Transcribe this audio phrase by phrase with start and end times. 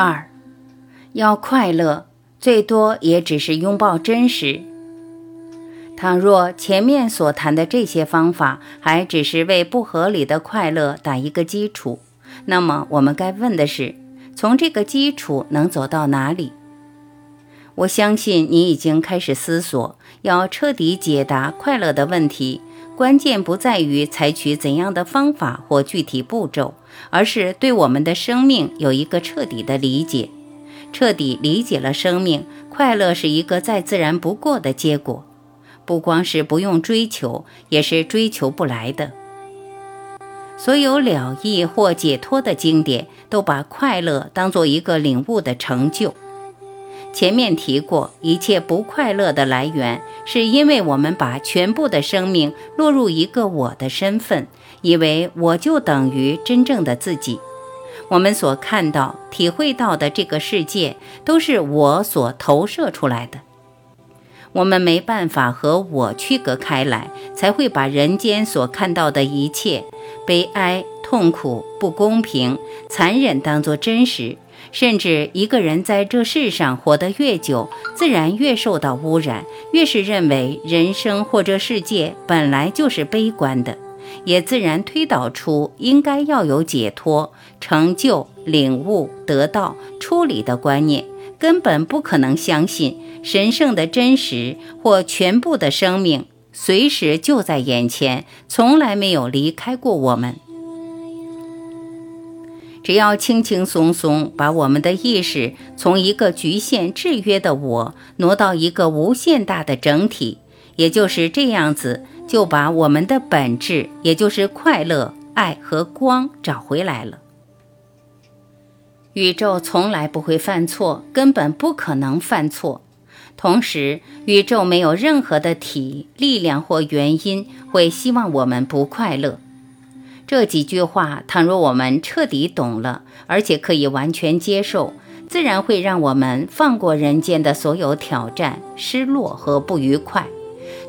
[0.00, 0.30] 二，
[1.12, 2.06] 要快乐，
[2.38, 4.62] 最多也只是拥抱真实。
[5.94, 11.98] 倘若前面所谈的这些方法还只是为不合理的快乐打一个基础，
[12.46, 13.94] 那么我们该问的是：
[14.34, 16.54] 从这个基础能走到哪里？
[17.74, 22.62] 我相信你已经开始思索，要彻底解答快乐的问题。
[22.96, 26.72] 关键不在于采取怎样的方法或具体步骤，
[27.08, 30.28] 而是对我们的生命有一个彻底的理解。
[30.92, 35.24] 彻底理解了生命，快乐是一个再自然不过的结果，
[35.84, 39.12] 不光是不用追求，也是追求不来的。
[40.56, 46.14] 所有了意或解脱的经典，都把快乐当做一个领悟的成就。
[47.12, 54.46] 前面提过，一切不快乐的来源，是因为我们把全部的生命落入一个我的身份，
[54.80, 57.40] 以为我就等于真正的自己。
[58.08, 63.40] 我们所看到、体会到的这个世界，都是我所投射出来的。
[64.52, 69.84] 我们没办法和我区隔开来，才会把人间所看到的一切
[70.26, 72.58] 悲哀、痛苦、不公平、
[72.88, 74.36] 残忍当作真实。
[74.72, 83.76] 甚至一个人在这世上活得越久，自然越受到污染，越是认为人生或这世界本来就是悲观的，
[84.24, 91.04] 也自然推导出应该要有解脱、成就、领悟、得到、处理的观念，
[91.38, 100.36] 根本不可能相信神圣的真实或全部的生命随时就在眼前，从来没有离开过我们。
[102.82, 110.38] 只要轻轻松松把我们的意识从一个局限制约的我挪到一个无限大的整体，
[110.76, 117.18] 也就是这样子，就把我们的本质，也就是快乐、爱和光找回来了。
[119.12, 122.80] 宇宙从来不会犯错，根本不可能犯错。
[123.36, 129.38] 同时，宇宙没有任何的体、力量或原因会希望我们不快乐。
[130.30, 134.92] 这几句话，倘若我们彻底懂了，而且可以完全接受，
[135.26, 140.28] 自然会让我们放过人间的所有挑战、失落和不愉快，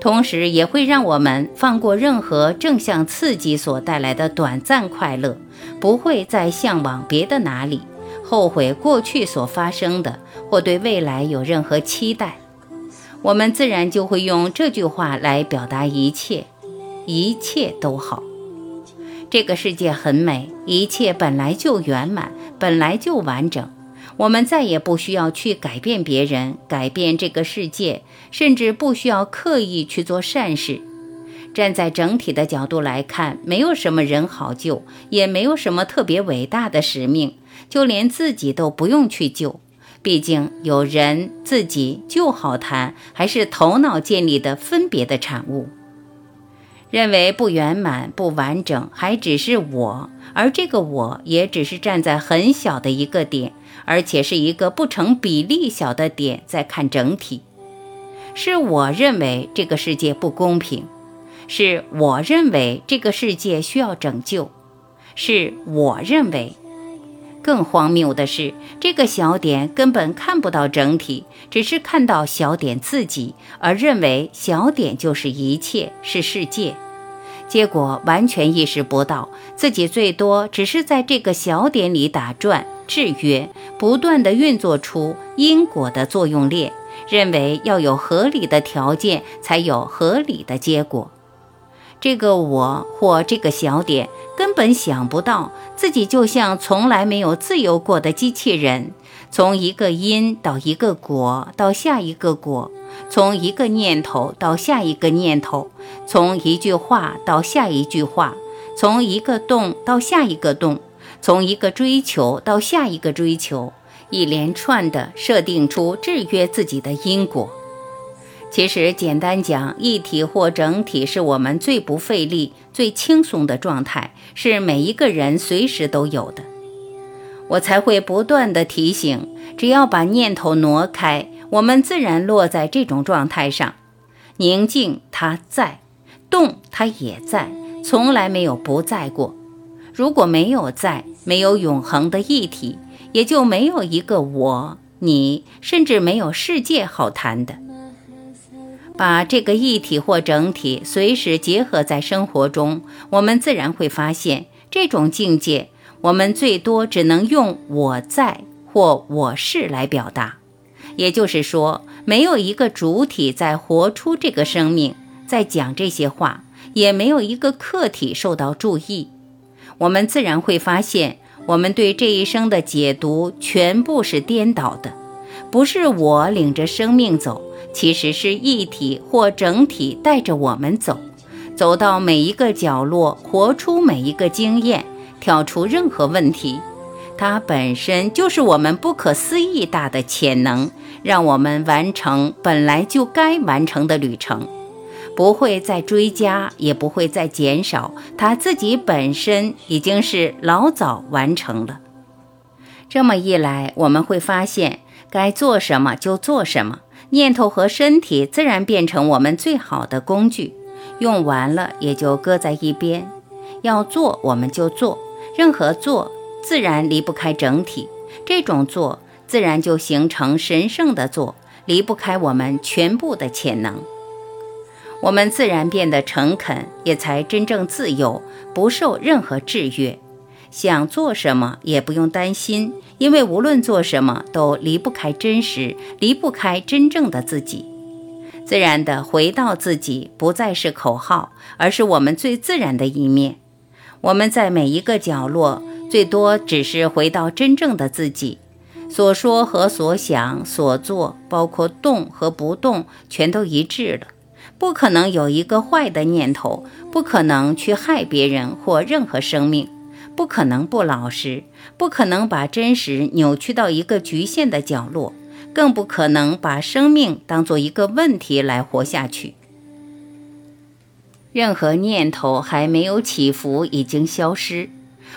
[0.00, 5.36] 同时也会让我们放过任何正向刺激所带来的短暂快乐，
[5.78, 7.82] 不会再向往别的哪里，
[8.24, 10.18] 后悔过去所发生的，
[10.50, 12.38] 或对未来有任何期待。
[13.22, 16.46] 我们自然就会用这句话来表达一切，
[17.06, 18.24] 一切都好。
[19.30, 23.70] 这个世界很美，一切本来就圆满，本来就完整。
[24.16, 30.80] 我们再也不需要去改变别人，改变这个世界，甚至不需要刻意去做善事。
[31.54, 37.34] 站在整体的角度来看，没有什么人好救，也没有什么特别伟大的使命，
[37.68, 39.60] 就连自己都不用去救。
[40.00, 45.68] 毕竟有人自己就好谈，还是头脑建立的分别的产物。
[46.90, 53.52] 认为不圆满、不完整，还只是我，而这个我也只是站在很小的一个点，
[53.84, 57.42] 而且是一个不成比例小的点，在看整体。
[58.34, 60.86] 是我认为这个世界不公平，
[61.46, 64.50] 是我认为这个世界需要拯救，
[65.14, 66.54] 是我认为。
[67.48, 76.74] 更荒谬的是，这个小点根本看不到整体，只是看到小点自己，而认为小点就是一切，是世界。
[77.48, 86.74] 结果完全意识不到，自己最多只是在这个小点里打转、制约，不断的运作出因果的作用链，
[87.08, 91.10] 认为要有合理的条件才有合理的结果。
[92.00, 94.08] 这个我或这个小点
[94.48, 98.92] 根本想不到，自己就像从来没有自由过的机器人，
[99.30, 102.70] 从一个因到一个果，到下一个果，
[103.10, 105.70] 从一个念头到下一个念头，
[106.06, 108.34] 从一句话到下一句话，
[108.74, 110.80] 从一个动到下一个动，
[111.20, 113.74] 从一个追求到下一个追求，
[114.08, 117.50] 一连串的设定出制约自己的因果。
[118.50, 126.42] 其实，简单讲，一体或整体是我们最不费力、最轻松的状态，是每一个人随时都有的。
[127.48, 133.74] 我才会不断的提醒：只要把念头挪开，我们自然落在这种状态上。
[134.38, 135.80] 宁静它在，
[136.30, 137.50] 动它也在，
[137.84, 139.34] 从来没有不在过。
[139.92, 142.78] 如果没有在，没有永恒的一体，
[143.12, 147.58] 也就没有一个我、你，甚至没有世界好谈的。
[148.98, 155.68] 把这个一体或整体随时结合在生活中，我们自然会发现，这种境界，
[156.00, 160.38] 我们最多只能用“我在”或“我是”来表达。
[160.96, 164.96] 也就是说，没有一个主体在活出这个生命，
[165.28, 166.42] 在讲这些话，
[166.74, 169.10] 也没有一个客体受到注意。
[169.78, 174.92] 我们自然会发现，我们对这一生的解读全部是颠倒的，
[175.52, 177.47] 不是我领着生命走。
[177.72, 180.98] 其实是一体或整体带着我们走，
[181.56, 184.84] 走到每一个角落，活出每一个经验，
[185.20, 186.58] 挑出任何问题。
[187.16, 190.70] 它本身就是我们不可思议大的潜能，
[191.02, 194.46] 让我们完成本来就该完成的旅程，
[195.16, 197.92] 不会再追加，也不会再减少。
[198.16, 201.80] 它自己本身已经是老早完成了。
[202.88, 204.78] 这么一来，我们会发现
[205.10, 206.78] 该做什么就做什么。
[207.10, 210.54] 念头和身体自然变成我们最好的工具，
[210.98, 213.10] 用完了也就搁在一边。
[213.62, 214.98] 要做我们就做，
[215.36, 216.12] 任何做
[216.42, 217.88] 自然离不开整体。
[218.26, 221.34] 这种做自然就形成神圣的做，
[221.64, 223.82] 离不开我们全部的潜能。
[225.00, 228.20] 我们自然变得诚恳，也才真正自由，
[228.52, 229.98] 不受任何制约。
[230.50, 237.64] 想做什么也不用担心，因为无论做什么都离不开真实，离不开真正的自己。
[238.46, 243.36] 自然的回到自己，不再是口号，而是我们最自然的一面。
[244.00, 248.38] 我们在每一个角落，最多只是回到真正的自己。
[248.88, 254.06] 所说和所想、所做，包括动和不动，全都一致了。
[254.56, 259.68] 不可能有一个坏的念头，不可能去害别人或任何生命。
[260.18, 261.44] 不可能不老实，
[261.76, 265.12] 不可能把真实扭曲到一个局限的角落，
[265.54, 269.34] 更不可能把生命当做一个问题来活下去。
[271.32, 274.70] 任何念头还没有起伏，已经消失。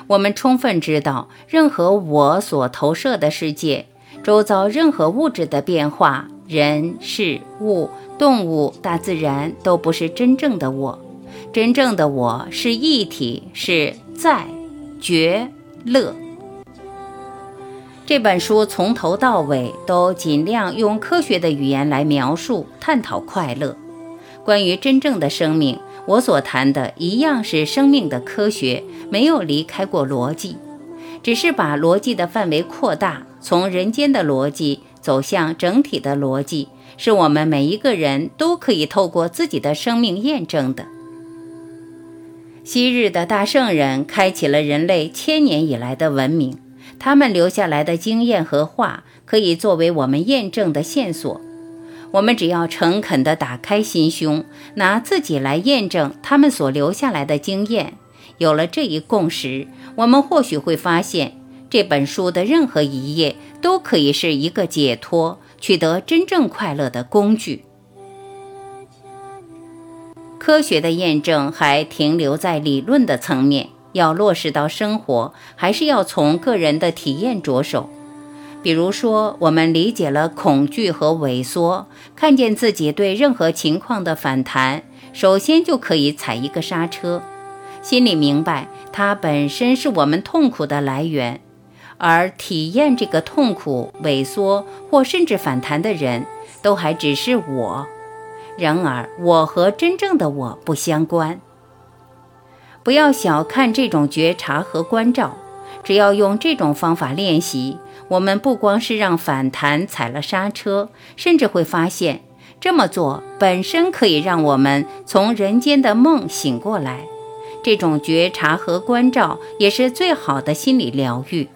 [0.06, 3.88] 我们充分知道，任何我所投射的世界，
[4.22, 7.90] 周遭任何物质的变化，人、事、物、
[8.20, 11.00] 动物、大自然，都不是真正的我。
[11.52, 14.46] 真正的我是一体，是在。
[15.02, 15.50] 觉
[15.84, 16.16] 乐
[18.06, 23.76] 这本书从头到尾都尽量用科学的语言来描述、探讨快乐。
[24.44, 30.58] 关于真正的生命，我所谈的一样是生命的科学，没有离开过逻辑，
[31.24, 36.68] 只是把逻辑的范围扩大，从人间的逻辑走向整体的逻辑，
[36.98, 40.86] 是我们每一个人都可以透过自己的生命验证的。
[42.64, 46.60] 昔日的大圣人开启了人类千年以来的文明，
[47.00, 51.42] 他们留下来的经验和话可以作为我们验证的线索。
[52.12, 57.94] 我们只要诚恳地打开心胸，拿自己来验证他们所留下来的经验。
[58.38, 61.34] 有了这一共识，我们或许会发现，
[61.70, 67.64] 这本书的任何一页都可以是一个解脱、取得真正快乐的工具。
[70.42, 77.88] 科学的验证还停留在理论的层面，要落实到生活，还是要从个人的体验着手。
[78.64, 84.82] 比如说，我们理解了恐惧和萎缩，看见自己对任何情况的反弹，
[85.14, 87.22] 首先就可以踩一个刹车，
[87.84, 91.40] 心里明白它本身是我们痛苦的来源，
[92.00, 96.26] 而体验这个痛苦、萎缩或甚至反弹的人，
[96.64, 97.86] 都还只是我。
[98.58, 101.40] 然而，我和真正的我不相关。
[102.84, 105.38] 不要小看这种觉察和关照，
[105.84, 107.78] 只要用这种方法练习，
[108.08, 112.24] 我们不光是让反弹踩了刹车，甚至会发现，
[112.60, 117.06] 这么做本身可以让我们从人间的梦醒过来。
[117.64, 121.48] 这种觉察和关照也是最好的心理疗愈，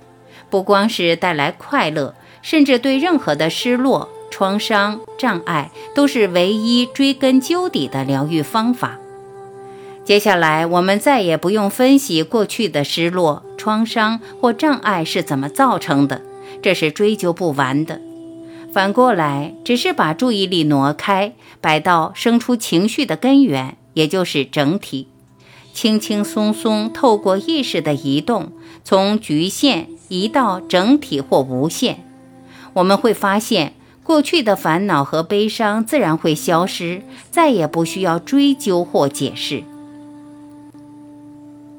[0.52, 4.10] 不光是带来快乐，甚至对任何的失落。
[4.36, 9.00] 创伤障碍都是唯一追根究底的疗愈方法。
[10.04, 16.22] 接下来，我们再也不用分析过去的失落、创伤或障碍是怎么造成的，
[16.62, 18.01] 这是追究不完的。
[18.74, 25.08] 反过来，只是把注意力挪开，摆到生出情绪的根源，也就是整体。
[25.74, 28.51] 轻轻松松透过意识的移动，
[28.84, 32.04] 从局限移到整体或无限，
[32.74, 33.72] 我们会发现
[34.06, 39.64] 过去的烦恼和悲伤自然会消失，再也不需要追究或解释。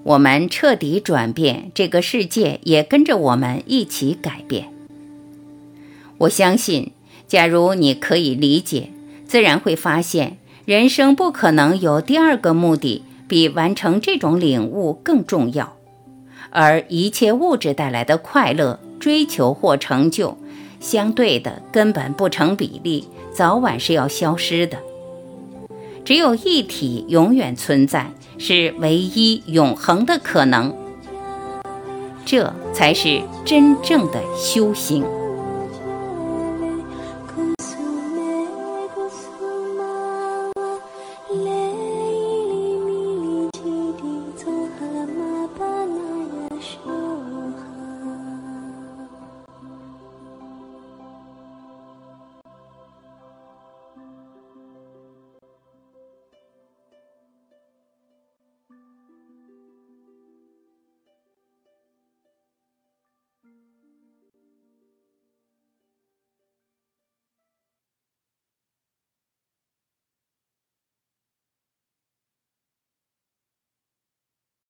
[0.02, 4.66] 我们彻底转变，这个世界也跟着我们一起改变。
[6.18, 6.90] 我相信，
[7.28, 8.90] 假如你可以理解，
[9.28, 15.76] 自然会发现，人生不可能有第二个目的比完成这种领悟更重要。
[16.50, 20.36] 而一切物质带来的快乐、追求或成就，
[20.80, 24.78] 相对的根本不成比例，早晚是要消失的。
[26.04, 30.74] 只有一体永远存在，是唯一永恒的可能。
[32.24, 35.04] 这才是真正的修行。